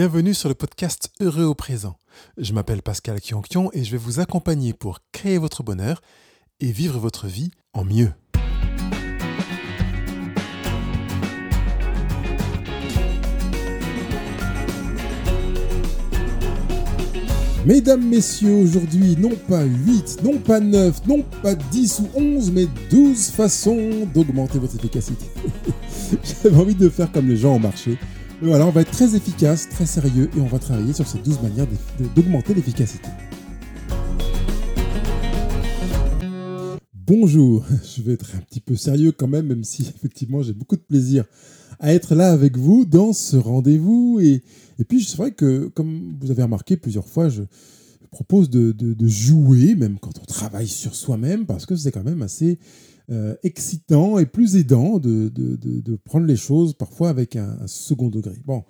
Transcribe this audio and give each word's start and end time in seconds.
Bienvenue 0.00 0.32
sur 0.32 0.48
le 0.48 0.54
podcast 0.54 1.10
Heureux 1.18 1.42
au 1.42 1.56
présent. 1.56 1.96
Je 2.36 2.52
m'appelle 2.52 2.82
Pascal 2.82 3.20
Kionkion 3.20 3.68
et 3.72 3.82
je 3.82 3.90
vais 3.90 3.96
vous 3.96 4.20
accompagner 4.20 4.72
pour 4.72 5.00
créer 5.10 5.38
votre 5.38 5.64
bonheur 5.64 6.00
et 6.60 6.70
vivre 6.70 7.00
votre 7.00 7.26
vie 7.26 7.50
en 7.72 7.82
mieux. 7.82 8.12
Mesdames, 17.66 18.08
Messieurs, 18.08 18.54
aujourd'hui, 18.54 19.16
non 19.18 19.34
pas 19.48 19.64
8, 19.64 20.22
non 20.22 20.38
pas 20.38 20.60
9, 20.60 21.08
non 21.08 21.24
pas 21.42 21.56
10 21.56 22.02
ou 22.02 22.08
11, 22.14 22.52
mais 22.52 22.68
12 22.88 23.30
façons 23.30 24.06
d'augmenter 24.14 24.60
votre 24.60 24.76
efficacité. 24.76 25.26
J'avais 26.22 26.56
envie 26.56 26.76
de 26.76 26.88
faire 26.88 27.10
comme 27.10 27.26
les 27.26 27.36
gens 27.36 27.56
ont 27.56 27.58
marché. 27.58 27.98
Mais 28.40 28.50
voilà, 28.50 28.66
on 28.66 28.70
va 28.70 28.82
être 28.82 28.92
très 28.92 29.16
efficace, 29.16 29.68
très 29.68 29.84
sérieux 29.84 30.30
et 30.36 30.40
on 30.40 30.46
va 30.46 30.60
travailler 30.60 30.92
sur 30.92 31.08
ces 31.08 31.18
12 31.18 31.42
manières 31.42 31.66
d'augmenter 32.14 32.54
l'efficacité. 32.54 33.08
Bonjour, 36.94 37.64
je 37.96 38.02
vais 38.02 38.12
être 38.12 38.36
un 38.36 38.40
petit 38.40 38.60
peu 38.60 38.76
sérieux 38.76 39.10
quand 39.10 39.26
même, 39.26 39.46
même 39.46 39.64
si 39.64 39.82
effectivement 39.82 40.40
j'ai 40.42 40.52
beaucoup 40.52 40.76
de 40.76 40.82
plaisir 40.82 41.24
à 41.80 41.92
être 41.92 42.14
là 42.14 42.30
avec 42.30 42.56
vous 42.56 42.84
dans 42.84 43.12
ce 43.12 43.36
rendez-vous. 43.36 44.20
Et, 44.22 44.42
et 44.78 44.84
puis 44.84 45.02
c'est 45.02 45.16
vrai 45.16 45.32
que, 45.32 45.66
comme 45.74 46.16
vous 46.20 46.30
avez 46.30 46.44
remarqué 46.44 46.76
plusieurs 46.76 47.08
fois, 47.08 47.28
je 47.28 47.42
propose 48.12 48.50
de, 48.50 49.08
jouer, 49.08 49.74
même 49.74 49.98
quand 49.98 50.18
on 50.20 50.24
travaille 50.24 50.68
sur 50.68 50.94
soi-même, 50.94 51.44
parce 51.46 51.66
que 51.66 51.76
c'est 51.76 51.90
quand 51.90 52.04
même 52.04 52.22
assez 52.22 52.58
euh, 53.10 53.34
excitant 53.42 54.18
et 54.18 54.26
plus 54.26 54.56
aidant 54.56 54.98
de, 54.98 55.30
prendre 56.04 56.26
les 56.26 56.36
choses 56.36 56.74
parfois 56.74 57.08
avec 57.08 57.36
un, 57.36 57.66
second 57.66 58.08
degré. 58.08 58.34
Bon, 58.44 58.64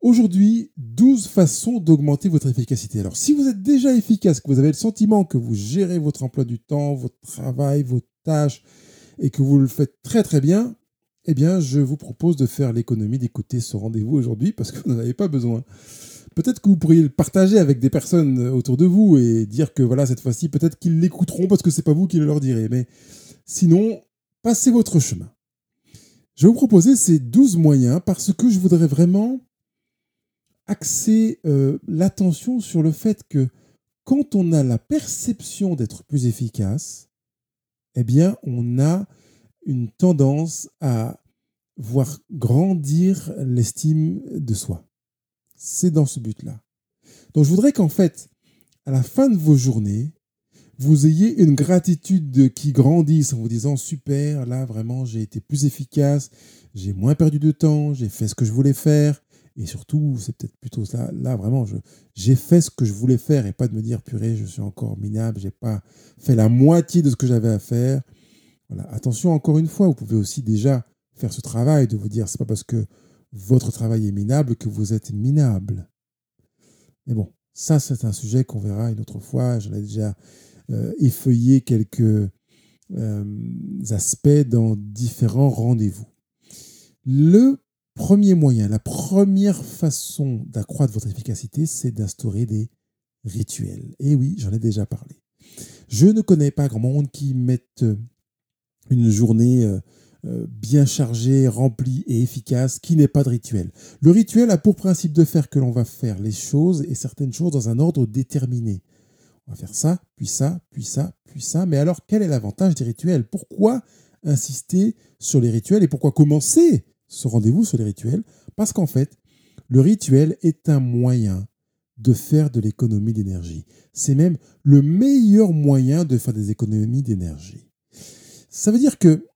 aujourd'hui, 0.00 0.72
12 0.76 1.28
façons 1.28 1.78
d'augmenter 1.78 2.28
votre 2.28 2.48
efficacité. 2.48 3.00
Alors, 3.00 3.16
si 3.16 3.32
vous 3.32 3.46
êtes 3.46 3.62
déjà 3.62 3.94
efficace, 3.94 4.40
que 4.40 4.48
vous 4.48 4.58
avez 4.58 4.68
le 4.68 4.74
sentiment 4.74 5.24
que 5.24 5.38
vous 5.38 5.54
gérez 5.54 5.98
votre 5.98 6.22
emploi 6.22 6.44
du 6.44 6.58
temps, 6.58 6.94
votre 6.94 7.20
travail, 7.20 7.82
vos 7.82 8.00
tâches, 8.24 8.64
et 9.20 9.30
que 9.30 9.42
vous 9.42 9.58
le 9.58 9.68
faites 9.68 10.02
très 10.02 10.22
très 10.22 10.40
bien, 10.40 10.74
eh 11.26 11.34
bien, 11.34 11.60
je 11.60 11.78
vous 11.78 11.96
propose 11.96 12.36
de 12.36 12.46
faire 12.46 12.72
l'économie 12.72 13.18
d'écouter 13.18 13.60
ce 13.60 13.76
rendez-vous 13.76 14.16
aujourd'hui 14.16 14.52
parce 14.52 14.72
que 14.72 14.78
vous 14.78 14.94
n'en 14.94 14.98
avez 14.98 15.14
pas 15.14 15.28
besoin. 15.28 15.62
Peut-être 16.34 16.60
que 16.60 16.68
vous 16.68 16.76
pourriez 16.76 17.02
le 17.02 17.08
partager 17.08 17.58
avec 17.58 17.78
des 17.80 17.90
personnes 17.90 18.48
autour 18.48 18.76
de 18.76 18.86
vous 18.86 19.18
et 19.18 19.46
dire 19.46 19.74
que 19.74 19.82
voilà, 19.82 20.06
cette 20.06 20.20
fois-ci, 20.20 20.48
peut-être 20.48 20.78
qu'ils 20.78 20.98
l'écouteront 21.00 21.46
parce 21.46 21.62
que 21.62 21.70
c'est 21.70 21.82
pas 21.82 21.92
vous 21.92 22.06
qui 22.06 22.18
le 22.18 22.24
leur 22.24 22.40
direz. 22.40 22.68
Mais 22.68 22.86
sinon, 23.50 24.02
passez 24.42 24.70
votre 24.70 25.00
chemin. 25.00 25.30
Je 26.36 26.46
vais 26.46 26.52
vous 26.52 26.54
proposer 26.54 26.94
ces 26.94 27.18
12 27.18 27.56
moyens 27.56 28.00
parce 28.06 28.32
que 28.32 28.48
je 28.48 28.58
voudrais 28.58 28.86
vraiment 28.86 29.40
axer 30.66 31.40
euh, 31.44 31.78
l'attention 31.86 32.60
sur 32.60 32.82
le 32.82 32.92
fait 32.92 33.24
que 33.28 33.48
quand 34.04 34.36
on 34.36 34.52
a 34.52 34.62
la 34.62 34.78
perception 34.78 35.74
d'être 35.74 36.04
plus 36.04 36.26
efficace, 36.26 37.10
eh 37.96 38.04
bien, 38.04 38.36
on 38.44 38.78
a 38.78 39.06
une 39.66 39.90
tendance 39.90 40.68
à 40.80 41.20
voir 41.76 42.20
grandir 42.30 43.32
l'estime 43.38 44.22
de 44.30 44.54
soi. 44.54 44.86
C'est 45.56 45.90
dans 45.90 46.06
ce 46.06 46.20
but-là. 46.20 46.62
Donc 47.34 47.44
je 47.44 47.50
voudrais 47.50 47.72
qu'en 47.72 47.88
fait, 47.88 48.30
à 48.86 48.92
la 48.92 49.02
fin 49.02 49.28
de 49.28 49.36
vos 49.36 49.56
journées, 49.56 50.12
vous 50.80 51.06
ayez 51.06 51.42
une 51.42 51.54
gratitude 51.54 52.54
qui 52.54 52.72
grandisse 52.72 53.34
en 53.34 53.38
vous 53.38 53.48
disant 53.48 53.76
super, 53.76 54.46
là 54.46 54.64
vraiment 54.64 55.04
j'ai 55.04 55.20
été 55.20 55.38
plus 55.38 55.66
efficace, 55.66 56.30
j'ai 56.74 56.94
moins 56.94 57.14
perdu 57.14 57.38
de 57.38 57.50
temps, 57.50 57.92
j'ai 57.92 58.08
fait 58.08 58.26
ce 58.26 58.34
que 58.34 58.46
je 58.46 58.52
voulais 58.52 58.72
faire. 58.72 59.22
Et 59.56 59.66
surtout, 59.66 60.16
c'est 60.18 60.34
peut-être 60.34 60.56
plutôt 60.58 60.86
ça, 60.86 61.10
là 61.12 61.36
vraiment, 61.36 61.66
j'ai 62.14 62.34
fait 62.34 62.62
ce 62.62 62.70
que 62.70 62.86
je 62.86 62.94
voulais 62.94 63.18
faire 63.18 63.44
et 63.44 63.52
pas 63.52 63.68
de 63.68 63.74
me 63.74 63.82
dire 63.82 64.00
purée, 64.00 64.36
je 64.36 64.46
suis 64.46 64.62
encore 64.62 64.96
minable, 64.96 65.38
j'ai 65.38 65.50
pas 65.50 65.82
fait 66.18 66.34
la 66.34 66.48
moitié 66.48 67.02
de 67.02 67.10
ce 67.10 67.16
que 67.16 67.26
j'avais 67.26 67.50
à 67.50 67.58
faire. 67.58 68.00
Attention, 68.88 69.32
encore 69.32 69.58
une 69.58 69.66
fois, 69.66 69.86
vous 69.86 69.94
pouvez 69.94 70.16
aussi 70.16 70.42
déjà 70.42 70.86
faire 71.14 71.32
ce 71.32 71.42
travail 71.42 71.88
de 71.88 71.96
vous 71.98 72.08
dire 72.08 72.26
c'est 72.28 72.38
pas 72.38 72.46
parce 72.46 72.64
que 72.64 72.86
votre 73.32 73.70
travail 73.70 74.08
est 74.08 74.12
minable 74.12 74.56
que 74.56 74.70
vous 74.70 74.94
êtes 74.94 75.12
minable. 75.12 75.90
Mais 77.06 77.12
bon, 77.14 77.30
ça 77.52 77.80
c'est 77.80 78.04
un 78.04 78.12
sujet 78.12 78.44
qu'on 78.44 78.60
verra 78.60 78.90
une 78.90 79.00
autre 79.00 79.20
fois. 79.20 79.58
J'en 79.58 79.72
ai 79.72 79.80
déjà 79.80 80.16
euh, 80.70 80.92
effeuillé 80.98 81.62
quelques 81.62 82.30
euh, 82.92 83.24
aspects 83.90 84.28
dans 84.48 84.76
différents 84.76 85.50
rendez-vous. 85.50 86.06
Le 87.04 87.58
premier 87.94 88.34
moyen, 88.34 88.68
la 88.68 88.78
première 88.78 89.64
façon 89.64 90.44
d'accroître 90.46 90.92
votre 90.92 91.08
efficacité, 91.08 91.66
c'est 91.66 91.92
d'instaurer 91.92 92.46
des 92.46 92.70
rituels. 93.24 93.94
Et 93.98 94.14
oui, 94.14 94.34
j'en 94.38 94.52
ai 94.52 94.58
déjà 94.58 94.86
parlé. 94.86 95.22
Je 95.88 96.06
ne 96.06 96.20
connais 96.20 96.50
pas 96.50 96.68
grand 96.68 96.78
monde 96.78 97.10
qui 97.10 97.34
mette 97.34 97.84
une 98.90 99.10
journée 99.10 99.64
euh, 99.64 99.80
bien 100.24 100.86
chargée, 100.86 101.48
remplie 101.48 102.04
et 102.06 102.22
efficace, 102.22 102.78
qui 102.78 102.96
n'est 102.96 103.08
pas 103.08 103.24
de 103.24 103.30
rituel. 103.30 103.70
Le 104.00 104.10
rituel 104.10 104.50
a 104.50 104.58
pour 104.58 104.76
principe 104.76 105.12
de 105.12 105.24
faire 105.24 105.48
que 105.48 105.58
l'on 105.58 105.70
va 105.70 105.84
faire 105.84 106.20
les 106.20 106.32
choses 106.32 106.82
et 106.88 106.94
certaines 106.94 107.32
choses 107.32 107.52
dans 107.52 107.68
un 107.68 107.78
ordre 107.78 108.06
déterminé. 108.06 108.82
On 109.46 109.52
va 109.52 109.56
faire 109.56 109.74
ça, 109.74 110.02
puis 110.16 110.26
ça, 110.26 110.60
puis 110.70 110.84
ça, 110.84 111.12
puis 111.24 111.40
ça. 111.40 111.66
Mais 111.66 111.78
alors, 111.78 112.00
quel 112.06 112.22
est 112.22 112.28
l'avantage 112.28 112.74
des 112.74 112.84
rituels? 112.84 113.26
Pourquoi 113.28 113.82
insister 114.22 114.94
sur 115.18 115.40
les 115.40 115.50
rituels 115.50 115.82
et 115.82 115.88
pourquoi 115.88 116.12
commencer 116.12 116.84
ce 117.08 117.26
rendez-vous 117.26 117.64
sur 117.64 117.78
les 117.78 117.84
rituels? 117.84 118.22
Parce 118.56 118.72
qu'en 118.72 118.86
fait, 118.86 119.16
le 119.68 119.80
rituel 119.80 120.36
est 120.42 120.68
un 120.68 120.80
moyen 120.80 121.46
de 121.98 122.12
faire 122.12 122.50
de 122.50 122.60
l'économie 122.60 123.12
d'énergie. 123.12 123.66
C'est 123.92 124.14
même 124.14 124.36
le 124.62 124.82
meilleur 124.82 125.52
moyen 125.52 126.04
de 126.04 126.18
faire 126.18 126.34
des 126.34 126.50
économies 126.50 127.02
d'énergie. 127.02 127.68
Ça 128.48 128.70
veut 128.70 128.78
dire 128.78 128.98
que, 128.98 129.26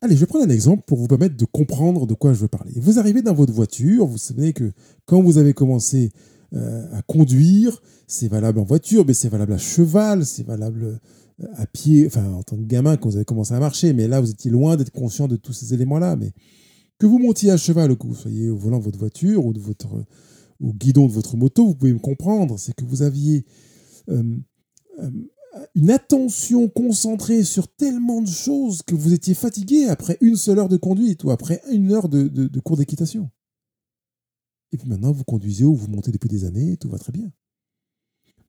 allez, 0.00 0.14
je 0.14 0.20
vais 0.20 0.26
prendre 0.26 0.44
un 0.44 0.50
exemple 0.50 0.82
pour 0.86 0.98
vous 0.98 1.08
permettre 1.08 1.36
de 1.36 1.44
comprendre 1.44 2.06
de 2.06 2.14
quoi 2.14 2.32
je 2.32 2.40
veux 2.40 2.48
parler. 2.48 2.72
Vous 2.76 2.98
arrivez 2.98 3.22
dans 3.22 3.34
votre 3.34 3.52
voiture, 3.52 4.06
vous 4.06 4.18
savez 4.18 4.52
que 4.52 4.72
quand 5.06 5.22
vous 5.22 5.38
avez 5.38 5.54
commencé 5.54 6.12
euh, 6.54 6.86
à 6.92 7.02
conduire, 7.02 7.82
c'est 8.06 8.28
valable 8.28 8.58
en 8.60 8.64
voiture, 8.64 9.04
mais 9.06 9.14
c'est 9.14 9.28
valable 9.28 9.52
à 9.52 9.58
cheval, 9.58 10.24
c'est 10.24 10.46
valable 10.46 11.00
euh, 11.42 11.46
à 11.56 11.66
pied, 11.66 12.06
enfin 12.06 12.24
en 12.32 12.42
tant 12.42 12.56
que 12.56 12.62
gamin 12.62 12.96
quand 12.96 13.10
vous 13.10 13.16
avez 13.16 13.24
commencé 13.24 13.54
à 13.54 13.60
marcher, 13.60 13.92
mais 13.92 14.08
là 14.08 14.20
vous 14.20 14.30
étiez 14.30 14.50
loin 14.50 14.76
d'être 14.76 14.92
conscient 14.92 15.28
de 15.28 15.36
tous 15.36 15.52
ces 15.52 15.74
éléments-là. 15.74 16.16
Mais 16.16 16.32
que 16.98 17.06
vous 17.06 17.18
montiez 17.18 17.50
à 17.50 17.56
cheval 17.56 17.92
ou 17.92 17.96
que 17.96 18.06
vous 18.06 18.14
soyez 18.14 18.50
au 18.50 18.56
volant 18.56 18.78
de 18.78 18.84
votre 18.84 18.98
voiture 18.98 19.44
ou 19.44 19.52
au 20.60 20.72
guidon 20.72 21.06
de 21.06 21.12
votre 21.12 21.36
moto, 21.36 21.66
vous 21.66 21.74
pouvez 21.74 21.92
me 21.92 21.98
comprendre, 21.98 22.58
c'est 22.58 22.74
que 22.74 22.84
vous 22.84 23.02
aviez 23.02 23.44
euh, 24.08 24.22
une 25.74 25.90
attention 25.90 26.68
concentrée 26.68 27.44
sur 27.44 27.68
tellement 27.68 28.22
de 28.22 28.28
choses 28.28 28.82
que 28.82 28.94
vous 28.94 29.12
étiez 29.12 29.34
fatigué 29.34 29.86
après 29.86 30.18
une 30.20 30.36
seule 30.36 30.58
heure 30.58 30.68
de 30.68 30.76
conduite 30.76 31.24
ou 31.24 31.30
après 31.30 31.62
une 31.70 31.92
heure 31.92 32.08
de, 32.08 32.60
cours 32.60 32.76
d'équitation. 32.76 33.30
Et 34.72 34.76
puis 34.76 34.88
maintenant, 34.88 35.12
vous 35.12 35.24
conduisez 35.24 35.64
ou 35.64 35.74
vous 35.74 35.88
montez 35.88 36.12
depuis 36.12 36.28
des 36.28 36.44
années 36.44 36.72
et 36.72 36.76
tout 36.76 36.88
va 36.88 36.98
très 36.98 37.12
bien. 37.12 37.30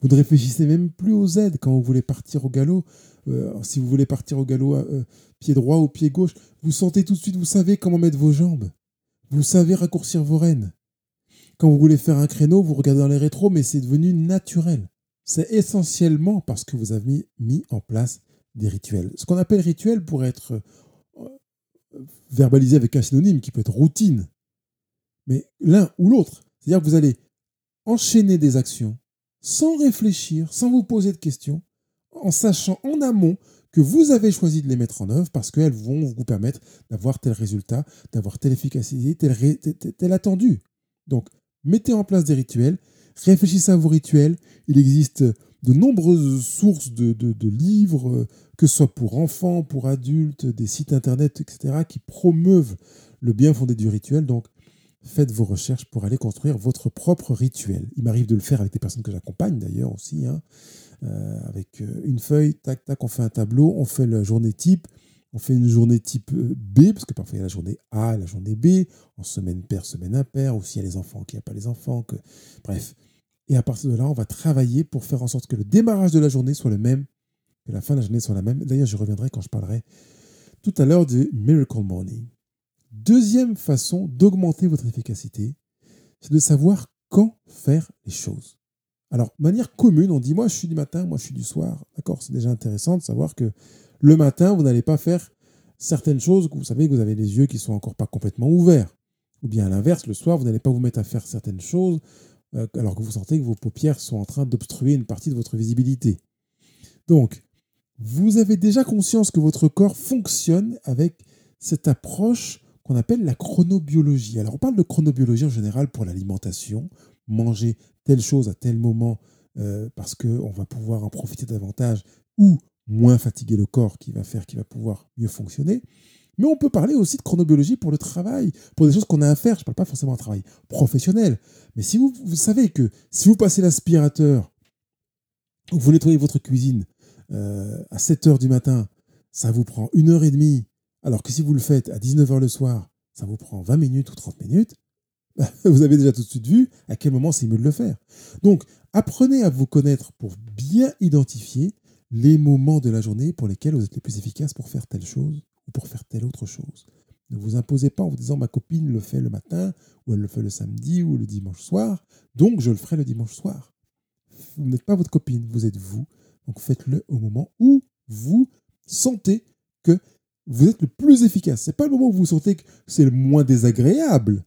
Vous 0.02 0.08
ne 0.08 0.16
réfléchissez 0.16 0.66
même 0.66 0.90
plus 0.90 1.12
aux 1.12 1.28
aides 1.38 1.58
quand 1.60 1.72
vous 1.72 1.82
voulez 1.82 2.02
partir 2.02 2.46
au 2.46 2.50
galop. 2.50 2.86
Euh, 3.28 3.54
si 3.64 3.80
vous 3.80 3.88
voulez 3.88 4.06
partir 4.06 4.38
au 4.38 4.46
galop 4.46 4.76
euh, 4.76 5.04
pied 5.40 5.54
droit 5.54 5.78
ou 5.78 5.88
pied 5.88 6.10
gauche, 6.10 6.34
vous 6.62 6.72
sentez 6.72 7.04
tout 7.04 7.14
de 7.14 7.20
suite, 7.20 7.36
vous 7.36 7.46
savez 7.46 7.78
comment 7.78 7.98
mettre 7.98 8.18
vos 8.18 8.32
jambes. 8.32 8.70
Vous 9.30 9.44
savez 9.44 9.76
raccourcir 9.76 10.24
vos 10.24 10.38
rênes. 10.38 10.74
Quand 11.58 11.70
vous 11.70 11.78
voulez 11.78 11.98
faire 11.98 12.18
un 12.18 12.28
créneau, 12.28 12.64
vous 12.64 12.74
regardez 12.74 13.02
dans 13.02 13.08
les 13.08 13.18
rétros, 13.18 13.50
mais 13.50 13.64
c'est 13.64 13.82
devenu 13.82 14.14
naturel 14.14 14.90
c'est 15.30 15.52
essentiellement 15.52 16.42
parce 16.42 16.64
que 16.64 16.76
vous 16.76 16.92
avez 16.92 17.30
mis 17.38 17.64
en 17.70 17.82
place 17.82 18.22
des 18.56 18.68
rituels. 18.68 19.12
Ce 19.16 19.26
qu'on 19.26 19.38
appelle 19.38 19.62
rituel 19.62 20.04
pourrait 20.04 20.30
être 20.30 20.60
euh, 21.20 22.00
verbalisé 22.32 22.76
avec 22.76 22.96
un 22.96 23.04
synonyme 23.04 23.40
qui 23.40 23.52
peut 23.52 23.60
être 23.60 23.72
routine, 23.72 24.28
mais 25.28 25.46
l'un 25.60 25.94
ou 26.00 26.10
l'autre. 26.10 26.44
C'est-à-dire 26.60 26.80
que 26.80 26.90
vous 26.90 26.96
allez 26.96 27.16
enchaîner 27.86 28.40
des 28.40 28.58
actions 28.58 28.98
sans 29.40 29.78
réfléchir, 29.78 30.52
sans 30.52 30.72
vous 30.72 30.84
poser 30.84 31.12
de 31.12 31.18
questions, 31.18 31.62
en 32.12 32.32
sachant 32.32 32.80
en 32.84 33.00
amont 33.02 33.38
que 33.72 33.82
vous 33.82 34.10
avez 34.10 34.32
choisi 34.32 34.64
de 34.64 34.68
les 34.68 34.78
mettre 34.78 35.04
en 35.04 35.12
œuvre 35.12 35.30
parce 35.30 35.52
qu'elles 35.52 35.72
vont 35.72 36.06
vous 36.06 36.26
permettre 36.26 36.60
d'avoir 36.90 37.20
tel 37.20 37.34
résultat, 37.34 37.86
d'avoir 38.14 38.40
telle 38.40 38.54
efficacité, 38.54 39.14
tel, 39.14 39.60
tel 39.96 40.12
attendu. 40.12 40.64
Donc, 41.06 41.28
mettez 41.64 41.94
en 41.94 42.04
place 42.04 42.24
des 42.24 42.34
rituels 42.34 42.80
Réfléchissez 43.24 43.72
à 43.72 43.76
vos 43.76 43.90
rituels. 43.90 44.38
Il 44.68 44.78
existe 44.78 45.24
de 45.64 45.74
nombreuses 45.74 46.46
sources 46.46 46.92
de, 46.92 47.50
livres, 47.50 48.28
que 48.58 48.68
ce 48.68 48.78
soit 48.78 48.94
pour 48.94 49.18
enfants, 49.18 49.64
pour 49.64 49.88
adultes, 49.88 50.46
des 50.46 50.68
sites 50.68 50.94
internet, 50.94 51.42
etc., 51.42 51.84
qui 51.88 52.00
promeuvent 52.00 52.76
le 53.20 53.34
bien 53.34 53.54
fondé 53.54 53.76
du 53.76 53.90
rituel. 53.90 54.26
Donc, 54.26 54.46
faites 55.04 55.32
vos 55.32 55.46
recherches 55.46 55.86
pour 55.86 56.06
aller 56.06 56.18
construire 56.18 56.58
votre 56.58 56.90
propre 56.90 57.34
rituel. 57.34 57.90
Il 57.96 58.04
m'arrive 58.04 58.26
de 58.26 58.36
le 58.36 58.42
faire 58.42 58.62
avec 58.62 58.74
des 58.74 58.80
personnes 58.80 59.04
que 59.04 59.12
j'accompagne 59.12 59.60
d'ailleurs 59.60 59.94
aussi, 59.94 60.26
hein. 60.26 60.42
euh, 61.04 61.40
avec 61.46 61.82
euh, 61.82 62.02
une 62.04 62.20
feuille, 62.20 62.56
tac, 62.56 62.86
tac, 62.86 63.04
on 63.04 63.08
fait 63.08 63.24
un 63.24 63.30
tableau, 63.30 63.74
on 63.78 63.86
fait 63.86 64.08
la 64.08 64.24
journée 64.24 64.54
type, 64.54 64.88
on 65.32 65.40
fait 65.40 65.54
une 65.54 65.68
journée 65.68 66.00
type 66.00 66.32
euh, 66.34 66.54
B, 66.56 66.92
parce 66.94 67.06
que 67.06 67.14
parfois 67.14 67.36
il 67.36 67.38
y 67.38 67.42
a 67.42 67.44
la 67.44 67.50
journée 67.50 67.78
A 67.92 68.16
et 68.16 68.18
la 68.18 68.26
journée 68.26 68.56
B, 68.56 68.88
en 69.18 69.24
semaine 69.24 69.64
paire, 69.64 69.86
semaine 69.86 70.16
impaire, 70.16 70.56
ou 70.56 70.64
s'il 70.64 70.82
y 70.82 70.86
a 70.86 70.88
les 70.88 70.98
enfants, 70.98 71.24
qu'il 71.24 71.38
n'y 71.38 71.40
a 71.40 71.44
pas 71.44 71.54
les 71.54 71.68
enfants, 71.68 72.04
que... 72.04 72.16
bref. 72.64 72.96
Et 73.50 73.58
à 73.58 73.64
partir 73.64 73.90
de 73.90 73.96
là, 73.96 74.08
on 74.08 74.14
va 74.14 74.26
travailler 74.26 74.84
pour 74.84 75.04
faire 75.04 75.24
en 75.24 75.28
sorte 75.28 75.48
que 75.48 75.56
le 75.56 75.64
démarrage 75.64 76.12
de 76.12 76.20
la 76.20 76.30
journée 76.30 76.54
soit 76.54 76.70
le 76.70 76.78
même, 76.78 77.06
que 77.66 77.72
la 77.72 77.82
fin 77.82 77.96
de 77.96 78.00
la 78.00 78.06
journée 78.06 78.20
soit 78.20 78.36
la 78.36 78.44
même. 78.44 78.64
D'ailleurs, 78.64 78.88
je 78.88 78.96
reviendrai 78.96 79.30
quand 79.32 79.42
je 79.42 79.50
parlerai 79.50 79.84
tout 80.62 80.74
à 80.78 80.86
l'heure 80.86 81.06
du 81.06 81.30
Miracle 81.34 81.82
Morning. 81.82 82.28
Deuxième 82.92 83.56
façon 83.56 84.08
d'augmenter 84.08 84.68
votre 84.68 84.86
efficacité, 84.86 85.56
c'est 86.22 86.32
de 86.32 86.40
savoir 86.40 86.88
quand 87.10 87.40
faire 87.48 87.92
les 88.06 88.12
choses. 88.12 88.58
Alors, 89.10 89.34
manière 89.40 89.76
commune, 89.76 90.12
on 90.12 90.20
dit 90.20 90.36
moi 90.36 90.48
je 90.48 90.56
suis 90.56 90.68
du 90.68 90.76
matin, 90.76 91.06
moi 91.06 91.18
je 91.18 91.24
suis 91.24 91.34
du 91.34 91.44
soir. 91.44 91.84
D'accord 91.96 92.22
C'est 92.22 92.34
déjà 92.34 92.52
intéressant 92.52 92.98
de 92.98 93.02
savoir 93.02 93.34
que 93.34 93.52
le 94.00 94.16
matin, 94.16 94.54
vous 94.54 94.62
n'allez 94.62 94.84
pas 94.84 94.98
faire 94.98 95.32
certaines 95.78 96.20
choses, 96.20 96.50
vous 96.52 96.64
savez 96.64 96.88
que 96.88 96.94
vous 96.94 97.00
avez 97.00 97.16
les 97.16 97.38
yeux 97.38 97.48
qui 97.48 97.58
sont 97.58 97.74
encore 97.74 97.96
pas 97.96 98.06
complètement 98.06 98.50
ouverts. 98.50 98.96
Ou 99.42 99.48
bien 99.48 99.66
à 99.66 99.70
l'inverse, 99.70 100.06
le 100.06 100.14
soir, 100.14 100.38
vous 100.38 100.44
n'allez 100.44 100.60
pas 100.60 100.70
vous 100.70 100.80
mettre 100.80 101.00
à 101.00 101.04
faire 101.04 101.26
certaines 101.26 101.62
choses 101.62 102.00
alors 102.74 102.96
que 102.96 103.04
vous 103.04 103.12
sentez 103.12 103.38
que 103.38 103.44
vos 103.44 103.56
paupières 103.56 104.00
sont 104.00 104.18
en 104.18 104.26
train 104.26 104.46
d'obstruer 104.46 104.94
une 104.94 105.06
partie 105.06 105.30
de 105.30 105.36
votre 105.36 105.56
visibilité. 105.56 106.18
Donc, 107.08 107.44
vous 108.00 108.38
avez 108.38 108.56
déjà 108.58 108.84
conscience 108.84 109.30
que 109.30 109.40
votre 109.40 109.68
corps 109.68 109.98
fonctionne 109.98 110.80
avec 110.84 111.26
cette 111.60 111.88
approche 111.88 112.62
qu'on 112.84 112.96
appelle 112.96 113.24
la 113.24 113.36
chronobiologie. 113.36 114.40
Alors 114.40 114.56
on 114.56 114.58
parle 114.58 114.76
de 114.76 114.82
chronobiologie 114.82 115.46
en 115.46 115.50
général 115.50 115.90
pour 115.90 116.06
l'alimentation, 116.06 116.90
manger 117.28 117.78
telle 118.04 118.22
chose 118.22 118.50
à 118.50 118.54
tel 118.54 118.78
moment 118.78 119.20
euh, 119.58 119.90
parce 119.96 120.16
qu'on 120.16 120.50
va 120.50 120.66
pouvoir 120.66 121.04
en 121.04 121.10
profiter 121.10 121.46
davantage 121.46 122.04
ou 122.38 122.58
moins 122.88 123.18
fatiguer 123.18 123.58
le 123.58 123.66
corps 123.66 123.98
qui 124.00 124.12
va 124.12 124.24
faire 124.24 124.46
qu'il 124.46 124.58
va 124.58 124.64
pouvoir 124.64 125.10
mieux 125.18 125.28
fonctionner. 125.28 125.84
Mais 126.40 126.46
on 126.46 126.56
peut 126.56 126.70
parler 126.70 126.96
aussi 126.96 127.18
de 127.18 127.22
chronobiologie 127.22 127.76
pour 127.76 127.92
le 127.92 127.98
travail, 127.98 128.54
pour 128.76 128.88
des 128.88 128.94
choses 128.94 129.04
qu'on 129.04 129.22
a 129.22 129.30
à 129.30 129.36
faire. 129.36 129.56
Je 129.56 129.62
ne 129.62 129.66
parle 129.66 129.76
pas 129.76 129.86
forcément 129.86 130.14
d'un 130.14 130.18
travail 130.18 130.42
professionnel. 130.70 131.38
Mais 131.76 131.84
si 131.84 131.98
vous, 131.98 132.14
savez 132.34 132.70
que 132.70 132.90
si 133.12 133.28
vous 133.28 133.36
passez 133.36 133.62
l'aspirateur 133.62 134.50
ou 135.74 135.80
vous 135.80 135.92
nettoyez 135.92 136.18
votre 136.18 136.40
cuisine 136.40 136.86
euh, 137.32 137.84
à 137.92 138.00
7 138.00 138.28
heures 138.28 138.40
du 138.40 138.48
matin, 138.48 138.88
ça 139.34 139.52
vous 139.52 139.66
prend 139.66 139.90
une 139.94 140.10
heure 140.10 140.24
et 140.24 140.32
demie 140.32 140.66
alors 141.04 141.24
que 141.24 141.32
si 141.32 141.42
vous 141.42 141.54
le 141.54 141.60
faites 141.60 141.90
à 141.90 142.00
19h 142.00 142.40
le 142.40 142.48
soir, 142.48 142.90
ça 143.14 143.26
vous 143.26 143.38
prend 143.38 143.62
20 143.62 143.76
minutes 143.78 144.10
ou 144.10 144.16
30 144.16 144.40
minutes, 144.42 144.76
vous 145.66 145.82
avez 145.82 145.98
déjà 145.98 146.14
tout 146.14 146.22
de 146.22 146.28
suite 146.28 146.48
vu 146.48 146.70
à 146.88 146.96
quel 146.96 147.12
moment 147.12 147.34
c'est 147.34 147.48
mieux 147.48 147.58
de 147.58 147.64
le 147.64 147.72
faire. 147.72 147.98
Donc, 148.44 148.64
apprenez 148.94 149.44
à 149.44 149.50
vous 149.50 149.66
connaître 149.66 150.14
pour 150.14 150.36
bien 150.56 150.94
identifier 151.02 151.74
les 152.12 152.38
moments 152.38 152.80
de 152.80 152.90
la 152.90 153.02
journée 153.02 153.34
pour 153.34 153.48
lesquels 153.48 153.76
vous 153.76 153.84
êtes 153.84 153.96
les 153.96 154.02
plus 154.02 154.18
efficaces 154.18 154.54
pour 154.54 154.70
faire 154.70 154.88
telle 154.88 155.06
chose 155.06 155.44
ou 155.70 155.72
pour 155.72 155.88
faire 155.88 156.04
telle 156.06 156.26
autre 156.26 156.48
chose. 156.48 156.88
Ne 157.30 157.38
vous 157.38 157.56
imposez 157.56 157.92
pas 157.92 158.04
en 158.04 158.10
vous 158.10 158.16
disant 158.16 158.38
ma 158.38 158.48
copine 158.48 158.92
le 158.92 159.00
fait 159.00 159.22
le 159.22 159.30
matin 159.30 159.72
ou 160.08 160.14
elle 160.14 160.20
le 160.20 160.28
fait 160.28 160.42
le 160.42 160.50
samedi 160.50 161.04
ou 161.04 161.16
le 161.16 161.28
dimanche 161.28 161.62
soir, 161.62 162.04
donc 162.34 162.60
je 162.60 162.72
le 162.72 162.76
ferai 162.76 162.98
le 162.98 163.06
dimanche 163.06 163.36
soir. 163.36 163.72
Vous 164.58 164.66
n'êtes 164.66 164.84
pas 164.84 164.96
votre 164.96 165.12
copine, 165.12 165.46
vous 165.48 165.66
êtes 165.66 165.78
vous. 165.78 166.08
Donc 166.48 166.60
faites-le 166.60 167.06
au 167.08 167.20
moment 167.20 167.52
où 167.60 167.84
vous 168.08 168.50
sentez 168.88 169.46
que 169.84 170.00
vous 170.48 170.68
êtes 170.68 170.82
le 170.82 170.88
plus 170.88 171.24
efficace. 171.24 171.64
Ce 171.64 171.70
n'est 171.70 171.76
pas 171.76 171.86
le 171.86 171.92
moment 171.92 172.08
où 172.08 172.14
vous 172.14 172.26
sentez 172.26 172.56
que 172.56 172.64
c'est 172.88 173.06
le 173.06 173.12
moins 173.12 173.44
désagréable. 173.44 174.44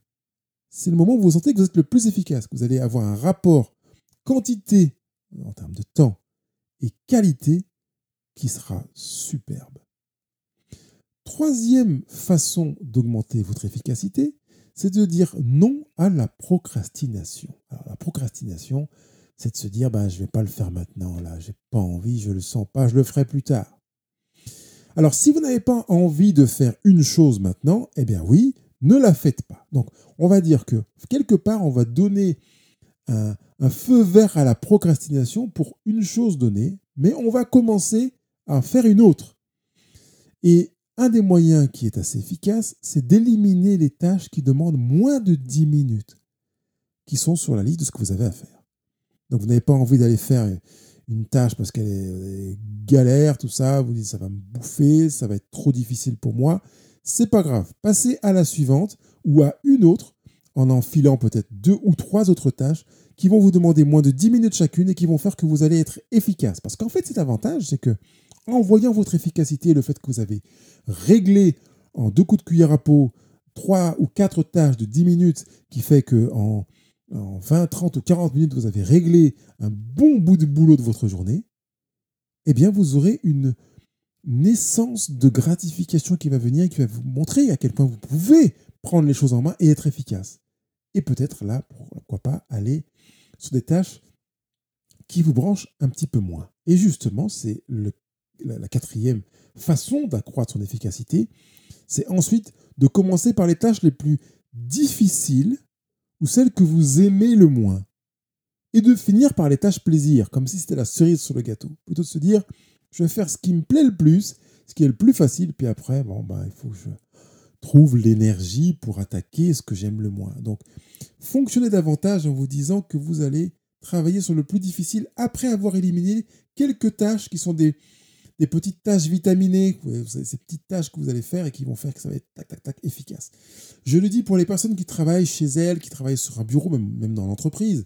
C'est 0.69 0.89
le 0.89 0.97
moment 0.97 1.15
où 1.15 1.21
vous 1.21 1.31
sentez 1.31 1.53
que 1.53 1.59
vous 1.59 1.65
êtes 1.65 1.77
le 1.77 1.83
plus 1.83 2.07
efficace. 2.07 2.47
Que 2.47 2.57
vous 2.57 2.63
allez 2.63 2.79
avoir 2.79 3.05
un 3.05 3.15
rapport 3.15 3.73
quantité 4.25 4.97
en 5.45 5.53
termes 5.53 5.73
de 5.73 5.83
temps 5.93 6.19
et 6.81 6.89
qualité 7.07 7.63
qui 8.35 8.49
sera 8.49 8.83
superbe. 8.93 9.82
Troisième 11.23 12.03
façon 12.07 12.75
d'augmenter 12.81 13.41
votre 13.41 13.65
efficacité, 13.65 14.35
c'est 14.75 14.93
de 14.93 15.05
dire 15.05 15.35
non 15.43 15.85
à 15.97 16.09
la 16.09 16.27
procrastination. 16.27 17.53
Alors, 17.69 17.85
la 17.87 17.95
procrastination, 17.95 18.89
c'est 19.37 19.51
de 19.51 19.57
se 19.57 19.67
dire 19.67 19.91
bah, 19.91 20.09
je 20.09 20.15
ne 20.15 20.19
vais 20.21 20.27
pas 20.27 20.41
le 20.41 20.47
faire 20.47 20.71
maintenant, 20.71 21.19
là, 21.19 21.39
j'ai 21.39 21.53
pas 21.69 21.79
envie, 21.79 22.19
je 22.19 22.31
le 22.31 22.41
sens 22.41 22.67
pas, 22.71 22.87
je 22.87 22.95
le 22.95 23.03
ferai 23.03 23.25
plus 23.25 23.43
tard. 23.43 23.79
Alors, 24.95 25.13
si 25.13 25.31
vous 25.31 25.39
n'avez 25.39 25.59
pas 25.59 25.85
envie 25.87 26.33
de 26.33 26.45
faire 26.45 26.73
une 26.83 27.03
chose 27.03 27.39
maintenant, 27.39 27.89
eh 27.95 28.05
bien 28.05 28.21
oui, 28.23 28.55
ne 28.81 28.95
la 28.95 29.13
faites 29.13 29.41
pas. 29.43 29.65
Donc, 29.71 29.87
on 30.19 30.27
va 30.27 30.41
dire 30.41 30.65
que 30.65 30.83
quelque 31.09 31.35
part, 31.35 31.65
on 31.65 31.71
va 31.71 31.85
donner 31.85 32.37
un, 33.07 33.35
feu 33.69 34.03
vert 34.03 34.37
à 34.37 34.43
la 34.43 34.55
procrastination 34.55 35.49
pour 35.49 35.79
une 35.85 36.03
chose 36.03 36.37
donnée, 36.37 36.79
mais 36.97 37.13
on 37.13 37.29
va 37.29 37.45
commencer 37.45 38.13
à 38.45 38.61
faire 38.61 38.85
une 38.85 39.01
autre. 39.01 39.37
Et 40.43 40.72
un 40.97 41.09
des 41.09 41.21
moyens 41.21 41.69
qui 41.71 41.85
est 41.85 41.97
assez 41.97 42.19
efficace, 42.19 42.75
c'est 42.81 43.05
d'éliminer 43.05 43.77
les 43.77 43.89
tâches 43.89 44.29
qui 44.29 44.41
demandent 44.41 44.77
moins 44.77 45.19
de 45.19 45.35
10 45.35 45.65
minutes, 45.65 46.17
qui 47.05 47.17
sont 47.17 47.35
sur 47.35 47.55
la 47.55 47.63
liste 47.63 47.79
de 47.79 47.85
ce 47.85 47.91
que 47.91 47.97
vous 47.97 48.11
avez 48.11 48.25
à 48.25 48.31
faire. 48.31 48.63
Donc, 49.29 49.41
vous 49.41 49.47
n'avez 49.47 49.61
pas 49.61 49.73
envie 49.73 49.97
d'aller 49.97 50.17
faire 50.17 50.47
une 51.07 51.25
tâche 51.25 51.55
parce 51.55 51.71
qu'elle 51.71 51.87
est, 51.87 52.59
galère, 52.85 53.37
tout 53.37 53.49
ça, 53.49 53.81
vous 53.81 53.93
dites 53.93 54.05
ça 54.05 54.17
va 54.17 54.29
me 54.29 54.37
bouffer, 54.37 55.09
ça 55.09 55.27
va 55.27 55.35
être 55.35 55.49
trop 55.49 55.71
difficile 55.71 56.17
pour 56.17 56.33
moi. 56.33 56.61
C'est 57.03 57.29
pas 57.29 57.43
grave. 57.43 57.71
Passez 57.81 58.17
à 58.21 58.31
la 58.31 58.45
suivante 58.45 58.97
ou 59.25 59.43
à 59.43 59.55
une 59.63 59.83
autre 59.83 60.15
en 60.55 60.69
enfilant 60.69 61.17
peut-être 61.17 61.47
deux 61.51 61.77
ou 61.83 61.95
trois 61.95 62.29
autres 62.29 62.51
tâches 62.51 62.85
qui 63.15 63.27
vont 63.27 63.39
vous 63.39 63.51
demander 63.51 63.83
moins 63.83 64.01
de 64.01 64.11
10 64.11 64.29
minutes 64.31 64.55
chacune 64.55 64.89
et 64.89 64.95
qui 64.95 65.05
vont 65.05 65.17
faire 65.17 65.35
que 65.35 65.45
vous 65.45 65.63
allez 65.63 65.79
être 65.79 65.99
efficace. 66.11 66.59
Parce 66.59 66.75
qu'en 66.75 66.89
fait, 66.89 67.05
cet 67.05 67.17
avantage, 67.17 67.67
c'est 67.67 67.77
que 67.77 67.95
en 68.47 68.61
voyant 68.61 68.91
votre 68.91 69.15
efficacité 69.15 69.73
le 69.73 69.81
fait 69.81 69.99
que 69.99 70.07
vous 70.07 70.19
avez 70.19 70.41
réglé 70.87 71.57
en 71.93 72.09
deux 72.09 72.23
coups 72.23 72.43
de 72.43 72.47
cuillère 72.47 72.71
à 72.71 72.77
peau 72.77 73.11
trois 73.53 73.95
ou 73.99 74.07
quatre 74.07 74.43
tâches 74.43 74.77
de 74.77 74.85
10 74.85 75.05
minutes 75.05 75.45
qui 75.69 75.81
fait 75.81 76.01
que 76.01 76.31
en 76.33 76.65
en 77.13 77.37
20, 77.39 77.67
30 77.67 77.97
ou 77.97 78.01
40 78.01 78.33
minutes, 78.33 78.53
vous 78.53 78.65
avez 78.65 78.83
réglé 78.83 79.35
un 79.59 79.69
bon 79.69 80.17
bout 80.17 80.37
de 80.37 80.45
boulot 80.45 80.77
de 80.77 80.81
votre 80.81 81.07
journée, 81.07 81.45
eh 82.45 82.53
bien, 82.53 82.71
vous 82.71 82.95
aurez 82.95 83.19
une 83.23 83.55
naissance 84.25 85.11
de 85.11 85.29
gratification 85.29 86.15
qui 86.15 86.29
va 86.29 86.37
venir 86.37 86.63
et 86.63 86.69
qui 86.69 86.79
va 86.79 86.87
vous 86.87 87.03
montrer 87.03 87.51
à 87.51 87.57
quel 87.57 87.73
point 87.73 87.85
vous 87.85 87.97
pouvez 87.97 88.55
prendre 88.81 89.07
les 89.07 89.13
choses 89.13 89.33
en 89.33 89.41
main 89.41 89.55
et 89.59 89.69
être 89.69 89.87
efficace. 89.87 90.39
Et 90.93 91.01
peut-être 91.01 91.45
là, 91.45 91.67
pourquoi 91.91 92.19
pas, 92.19 92.45
aller 92.49 92.85
sur 93.37 93.51
des 93.51 93.61
tâches 93.61 94.01
qui 95.07 95.21
vous 95.21 95.33
branchent 95.33 95.67
un 95.79 95.89
petit 95.89 96.07
peu 96.07 96.19
moins. 96.19 96.49
Et 96.65 96.77
justement, 96.77 97.29
c'est 97.29 97.63
la 98.39 98.67
quatrième 98.67 99.21
façon 99.55 100.07
d'accroître 100.07 100.53
son 100.53 100.61
efficacité, 100.61 101.29
c'est 101.87 102.07
ensuite 102.07 102.53
de 102.77 102.87
commencer 102.87 103.33
par 103.33 103.47
les 103.47 103.55
tâches 103.55 103.83
les 103.83 103.91
plus 103.91 104.19
difficiles 104.53 105.57
ou 106.21 106.27
celle 106.27 106.51
que 106.51 106.63
vous 106.63 107.01
aimez 107.01 107.35
le 107.35 107.47
moins. 107.47 107.85
Et 108.73 108.81
de 108.81 108.95
finir 108.95 109.35
par 109.35 109.49
les 109.49 109.57
tâches 109.57 109.83
plaisir, 109.83 110.31
comme 110.31 110.47
si 110.47 110.57
c'était 110.57 110.75
la 110.75 110.85
cerise 110.85 111.21
sur 111.21 111.35
le 111.35 111.41
gâteau. 111.41 111.69
Plutôt 111.85 112.01
de 112.01 112.07
se 112.07 112.17
dire, 112.17 112.43
je 112.91 113.03
vais 113.03 113.09
faire 113.09 113.29
ce 113.29 113.37
qui 113.37 113.53
me 113.53 113.61
plaît 113.61 113.83
le 113.83 113.95
plus, 113.95 114.37
ce 114.67 114.73
qui 114.73 114.83
est 114.83 114.87
le 114.87 114.95
plus 114.95 115.13
facile, 115.13 115.53
puis 115.53 115.67
après, 115.67 116.03
bon, 116.03 116.23
ben, 116.23 116.43
il 116.45 116.51
faut 116.51 116.69
que 116.69 116.77
je 116.77 116.89
trouve 117.61 117.97
l'énergie 117.97 118.73
pour 118.73 118.99
attaquer 118.99 119.53
ce 119.53 119.61
que 119.61 119.75
j'aime 119.75 120.01
le 120.01 120.09
moins. 120.09 120.35
Donc, 120.41 120.59
fonctionnez 121.19 121.69
davantage 121.69 122.25
en 122.25 122.33
vous 122.33 122.47
disant 122.47 122.81
que 122.81 122.97
vous 122.97 123.21
allez 123.21 123.53
travailler 123.81 124.21
sur 124.21 124.33
le 124.33 124.43
plus 124.43 124.59
difficile 124.59 125.07
après 125.17 125.49
avoir 125.49 125.75
éliminé 125.75 126.25
quelques 126.55 126.97
tâches 126.97 127.29
qui 127.29 127.37
sont 127.37 127.53
des, 127.53 127.75
des 128.39 128.47
petites 128.47 128.81
tâches 128.81 129.07
vitaminées, 129.07 129.79
ces 130.07 130.37
petites 130.37 130.67
tâches 130.67 130.91
que 130.91 130.99
vous 130.99 131.09
allez 131.09 131.21
faire 131.21 131.45
et 131.45 131.51
qui 131.51 131.65
vont 131.65 131.75
faire 131.75 131.93
que 131.93 132.01
ça 132.01 132.09
va 132.09 132.15
être 132.15 132.27
tac, 132.33 132.47
tac, 132.47 132.63
tac, 132.63 132.77
efficace. 132.83 133.31
Je 133.85 133.97
le 133.99 134.09
dis 134.09 134.23
pour 134.23 134.37
les 134.37 134.45
personnes 134.45 134.75
qui 134.75 134.85
travaillent 134.85 135.25
chez 135.25 135.45
elles, 135.45 135.79
qui 135.79 135.89
travaillent 135.89 136.17
sur 136.17 136.39
un 136.39 136.43
bureau, 136.43 136.69
même, 136.69 137.13
dans 137.13 137.27
l'entreprise. 137.27 137.85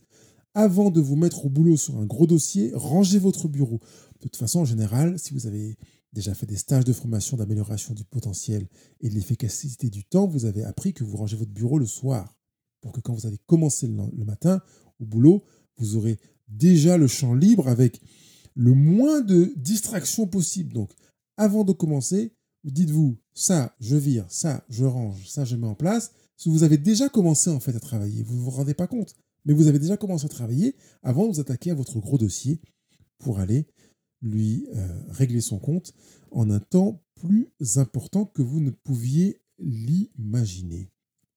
Avant 0.53 0.89
de 0.89 1.01
vous 1.01 1.15
mettre 1.15 1.45
au 1.45 1.49
boulot 1.49 1.77
sur 1.77 1.97
un 1.97 2.05
gros 2.05 2.27
dossier, 2.27 2.71
rangez 2.73 3.19
votre 3.19 3.47
bureau. 3.47 3.79
De 4.15 4.19
toute 4.21 4.37
façon, 4.37 4.61
en 4.61 4.65
général, 4.65 5.19
si 5.19 5.33
vous 5.33 5.45
avez 5.47 5.77
déjà 6.13 6.33
fait 6.33 6.45
des 6.45 6.55
stages 6.55 6.85
de 6.85 6.93
formation 6.93 7.37
d'amélioration 7.37 7.93
du 7.93 8.05
potentiel 8.05 8.67
et 9.01 9.09
de 9.09 9.13
l'efficacité 9.13 9.89
du 9.89 10.05
temps, 10.05 10.27
vous 10.27 10.45
avez 10.45 10.63
appris 10.63 10.93
que 10.93 11.03
vous 11.03 11.17
rangez 11.17 11.35
votre 11.35 11.51
bureau 11.51 11.77
le 11.77 11.85
soir. 11.85 12.35
Pour 12.81 12.93
que 12.93 13.01
quand 13.01 13.13
vous 13.13 13.27
allez 13.27 13.39
commencer 13.45 13.87
le 13.87 14.23
matin 14.23 14.61
au 14.99 15.05
boulot, 15.05 15.43
vous 15.77 15.97
aurez 15.97 16.17
déjà 16.47 16.97
le 16.97 17.07
champ 17.07 17.33
libre 17.33 17.67
avec 17.67 18.01
le 18.57 18.73
moins 18.73 19.21
de 19.21 19.53
distractions 19.55 20.25
possible. 20.25 20.73
Donc, 20.73 20.91
avant 21.37 21.63
de 21.63 21.73
commencer, 21.73 22.33
dites-vous, 22.63 23.17
ça, 23.33 23.75
je 23.79 23.95
vire, 23.95 24.25
ça, 24.29 24.65
je 24.67 24.83
range, 24.83 25.29
ça, 25.29 25.45
je 25.45 25.55
mets 25.55 25.67
en 25.67 25.75
place. 25.75 26.11
Si 26.37 26.49
vous 26.49 26.63
avez 26.63 26.79
déjà 26.79 27.07
commencé 27.07 27.51
en 27.51 27.59
fait 27.59 27.75
à 27.75 27.79
travailler, 27.79 28.23
vous 28.23 28.35
ne 28.35 28.41
vous 28.41 28.49
rendez 28.49 28.73
pas 28.73 28.87
compte, 28.87 29.13
mais 29.45 29.53
vous 29.53 29.67
avez 29.67 29.77
déjà 29.77 29.95
commencé 29.95 30.25
à 30.25 30.29
travailler 30.29 30.75
avant 31.03 31.27
de 31.27 31.33
vous 31.33 31.39
attaquer 31.39 31.69
à 31.69 31.75
votre 31.75 31.99
gros 31.99 32.17
dossier 32.17 32.59
pour 33.19 33.39
aller 33.39 33.67
lui 34.23 34.67
euh, 34.73 35.03
régler 35.09 35.41
son 35.41 35.59
compte 35.59 35.93
en 36.31 36.49
un 36.49 36.59
temps 36.59 37.03
plus 37.13 37.51
important 37.75 38.25
que 38.25 38.41
vous 38.41 38.59
ne 38.59 38.71
pouviez 38.71 39.39
l'imaginer. 39.59 40.91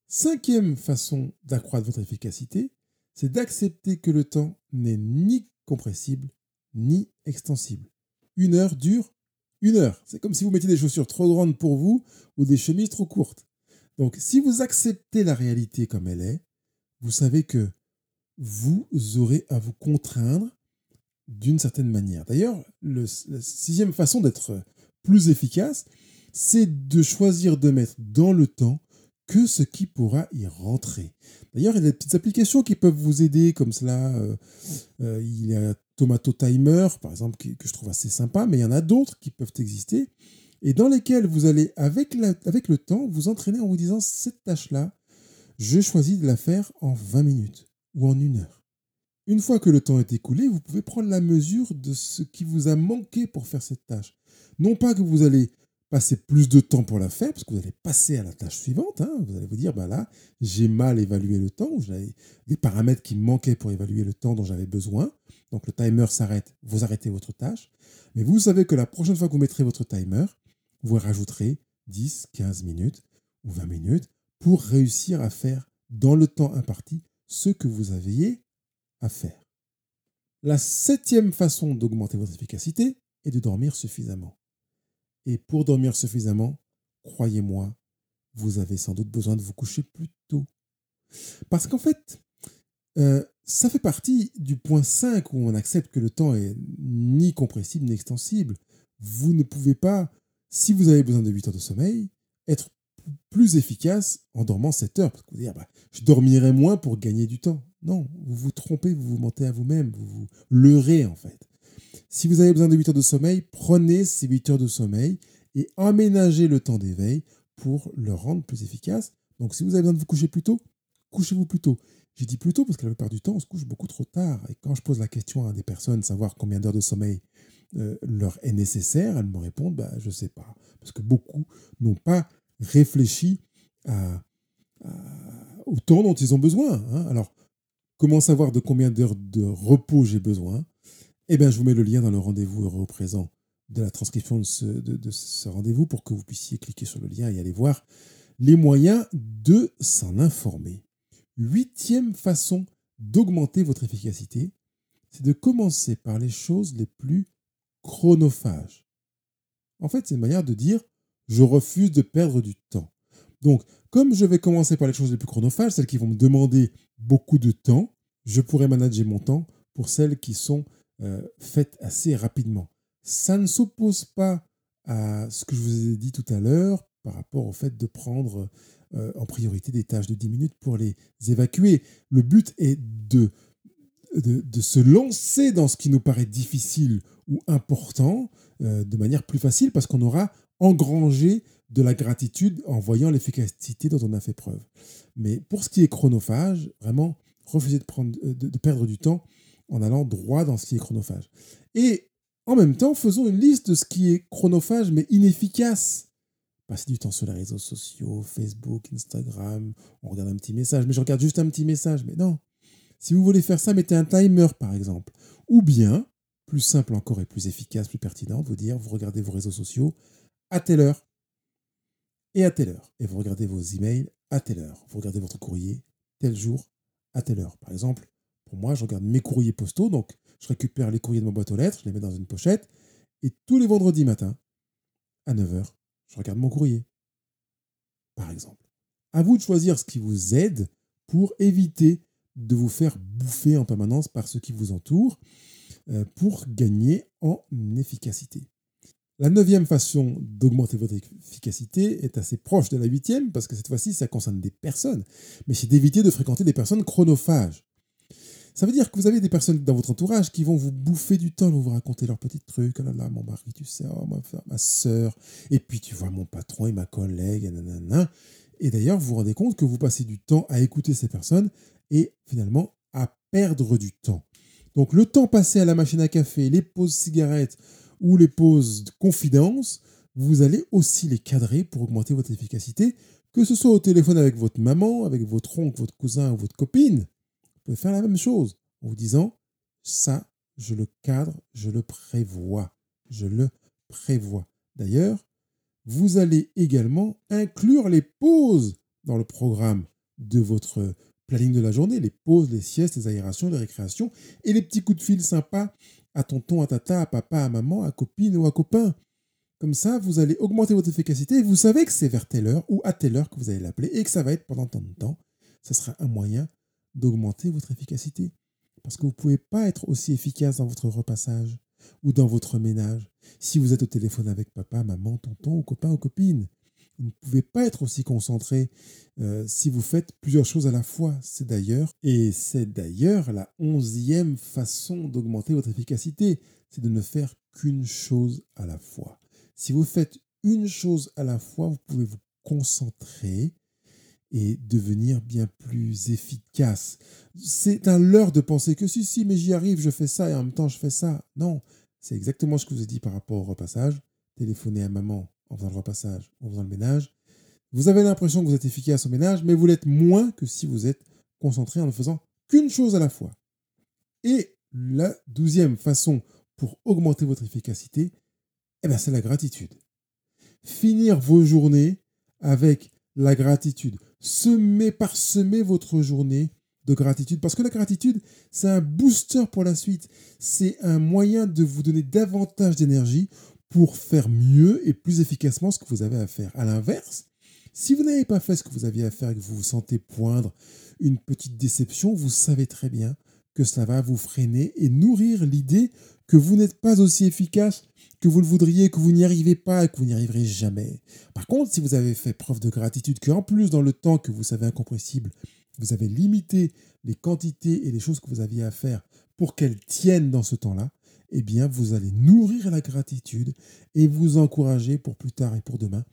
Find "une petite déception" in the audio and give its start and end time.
390.99-392.15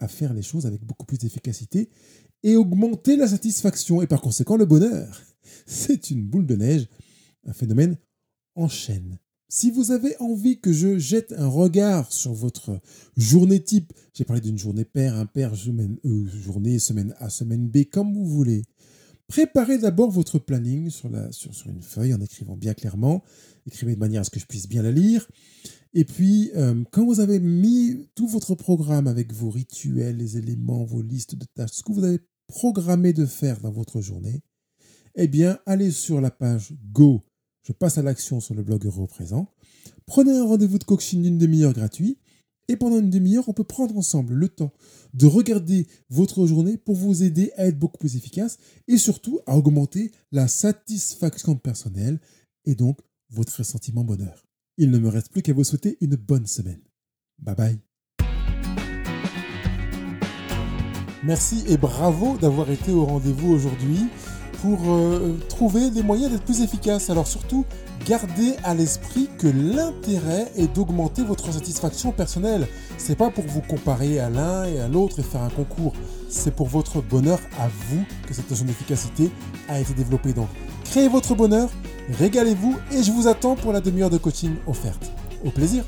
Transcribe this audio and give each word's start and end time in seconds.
à 0.00 0.08
faire 0.08 0.34
les 0.34 0.42
choses 0.42 0.66
avec 0.66 0.84
beaucoup 0.84 1.06
plus 1.06 1.18
d'efficacité 1.18 1.88
et 2.42 2.56
augmenter 2.56 3.16
la 3.16 3.28
satisfaction 3.28 4.02
et 4.02 4.08
par 4.08 4.22
conséquent 4.22 4.56
le 4.56 4.66
bonheur. 4.66 5.22
C'est 5.66 6.10
une 6.10 6.26
boule 6.26 6.46
de 6.46 6.56
neige, 6.56 6.88
un 7.46 7.52
phénomène 7.52 7.96
en 8.56 8.66
chaîne. 8.66 9.20
Si 9.54 9.70
vous 9.70 9.90
avez 9.90 10.16
envie 10.18 10.58
que 10.58 10.72
je 10.72 10.96
jette 10.96 11.34
un 11.36 11.46
regard 11.46 12.10
sur 12.10 12.32
votre 12.32 12.80
journée 13.18 13.62
type, 13.62 13.92
j'ai 14.14 14.24
parlé 14.24 14.40
d'une 14.40 14.56
journée 14.56 14.86
paire, 14.86 15.14
impair, 15.14 15.54
journée, 15.54 15.90
euh, 16.06 16.26
journée, 16.26 16.78
semaine 16.78 17.14
A, 17.18 17.28
semaine 17.28 17.68
B, 17.68 17.84
comme 17.84 18.14
vous 18.14 18.24
voulez. 18.24 18.62
Préparez 19.28 19.76
d'abord 19.76 20.10
votre 20.10 20.38
planning 20.38 20.88
sur, 20.88 21.10
la, 21.10 21.30
sur, 21.32 21.54
sur, 21.54 21.68
une 21.68 21.82
feuille 21.82 22.14
en 22.14 22.20
écrivant 22.22 22.56
bien 22.56 22.72
clairement. 22.72 23.22
Écrivez 23.66 23.94
de 23.94 24.00
manière 24.00 24.22
à 24.22 24.24
ce 24.24 24.30
que 24.30 24.40
je 24.40 24.46
puisse 24.46 24.66
bien 24.66 24.82
la 24.82 24.90
lire. 24.90 25.28
Et 25.92 26.06
puis, 26.06 26.50
euh, 26.56 26.82
quand 26.90 27.04
vous 27.04 27.20
avez 27.20 27.38
mis 27.38 28.08
tout 28.14 28.28
votre 28.28 28.54
programme 28.54 29.06
avec 29.06 29.34
vos 29.34 29.50
rituels, 29.50 30.16
les 30.16 30.38
éléments, 30.38 30.86
vos 30.86 31.02
listes 31.02 31.34
de 31.34 31.44
tâches, 31.54 31.72
ce 31.72 31.82
que 31.82 31.92
vous 31.92 32.04
avez 32.04 32.20
programmé 32.46 33.12
de 33.12 33.26
faire 33.26 33.60
dans 33.60 33.70
votre 33.70 34.00
journée, 34.00 34.40
eh 35.14 35.28
bien, 35.28 35.58
allez 35.66 35.90
sur 35.90 36.22
la 36.22 36.30
page 36.30 36.72
Go 36.90 37.22
je 37.62 37.72
passe 37.72 37.98
à 37.98 38.02
l'action 38.02 38.40
sur 38.40 38.54
le 38.54 38.62
blog 38.62 38.84
Euro 38.86 39.06
Présent. 39.06 39.48
Prenez 40.06 40.36
un 40.36 40.44
rendez-vous 40.44 40.78
de 40.78 40.84
coaching 40.84 41.22
d'une 41.22 41.38
demi-heure 41.38 41.72
gratuit. 41.72 42.18
Et 42.68 42.76
pendant 42.76 42.98
une 42.98 43.10
demi-heure, 43.10 43.48
on 43.48 43.52
peut 43.52 43.64
prendre 43.64 43.96
ensemble 43.96 44.34
le 44.34 44.48
temps 44.48 44.72
de 45.14 45.26
regarder 45.26 45.86
votre 46.10 46.46
journée 46.46 46.76
pour 46.76 46.94
vous 46.94 47.22
aider 47.22 47.50
à 47.56 47.66
être 47.66 47.78
beaucoup 47.78 47.98
plus 47.98 48.16
efficace 48.16 48.58
et 48.88 48.96
surtout 48.96 49.40
à 49.46 49.56
augmenter 49.56 50.12
la 50.30 50.46
satisfaction 50.48 51.56
personnelle 51.56 52.20
et 52.64 52.74
donc 52.74 52.98
votre 53.30 53.64
sentiment 53.64 54.04
bonheur. 54.04 54.46
Il 54.78 54.90
ne 54.90 54.98
me 54.98 55.08
reste 55.08 55.30
plus 55.30 55.42
qu'à 55.42 55.52
vous 55.52 55.64
souhaiter 55.64 55.98
une 56.00 56.16
bonne 56.16 56.46
semaine. 56.46 56.80
Bye 57.38 57.56
bye. 57.56 57.78
Merci 61.24 61.62
et 61.68 61.76
bravo 61.76 62.36
d'avoir 62.38 62.70
été 62.70 62.90
au 62.90 63.04
rendez-vous 63.04 63.52
aujourd'hui 63.52 64.08
pour 64.62 64.78
euh, 64.86 65.36
trouver 65.48 65.90
des 65.90 66.04
moyens 66.04 66.30
d'être 66.30 66.44
plus 66.44 66.62
efficace. 66.62 67.10
Alors 67.10 67.26
surtout, 67.26 67.66
gardez 68.06 68.54
à 68.62 68.74
l'esprit 68.74 69.28
que 69.36 69.48
l'intérêt 69.48 70.52
est 70.56 70.72
d'augmenter 70.72 71.24
votre 71.24 71.52
satisfaction 71.52 72.12
personnelle. 72.12 72.68
C'est 72.96 73.16
pas 73.16 73.28
pour 73.30 73.44
vous 73.44 73.60
comparer 73.60 74.20
à 74.20 74.30
l'un 74.30 74.64
et 74.64 74.78
à 74.78 74.86
l'autre 74.86 75.18
et 75.18 75.24
faire 75.24 75.42
un 75.42 75.50
concours. 75.50 75.94
C'est 76.28 76.54
pour 76.54 76.68
votre 76.68 77.02
bonheur 77.02 77.40
à 77.58 77.66
vous 77.88 78.04
que 78.26 78.34
cette 78.34 78.48
notion 78.48 78.64
d'efficacité 78.64 79.32
a 79.68 79.80
été 79.80 79.94
développée. 79.94 80.32
Donc, 80.32 80.48
créez 80.84 81.08
votre 81.08 81.34
bonheur, 81.34 81.68
régalez-vous 82.18 82.76
et 82.92 83.02
je 83.02 83.10
vous 83.10 83.26
attends 83.26 83.56
pour 83.56 83.72
la 83.72 83.80
demi-heure 83.80 84.10
de 84.10 84.18
coaching 84.18 84.54
offerte. 84.68 85.10
Au 85.44 85.50
plaisir 85.50 85.82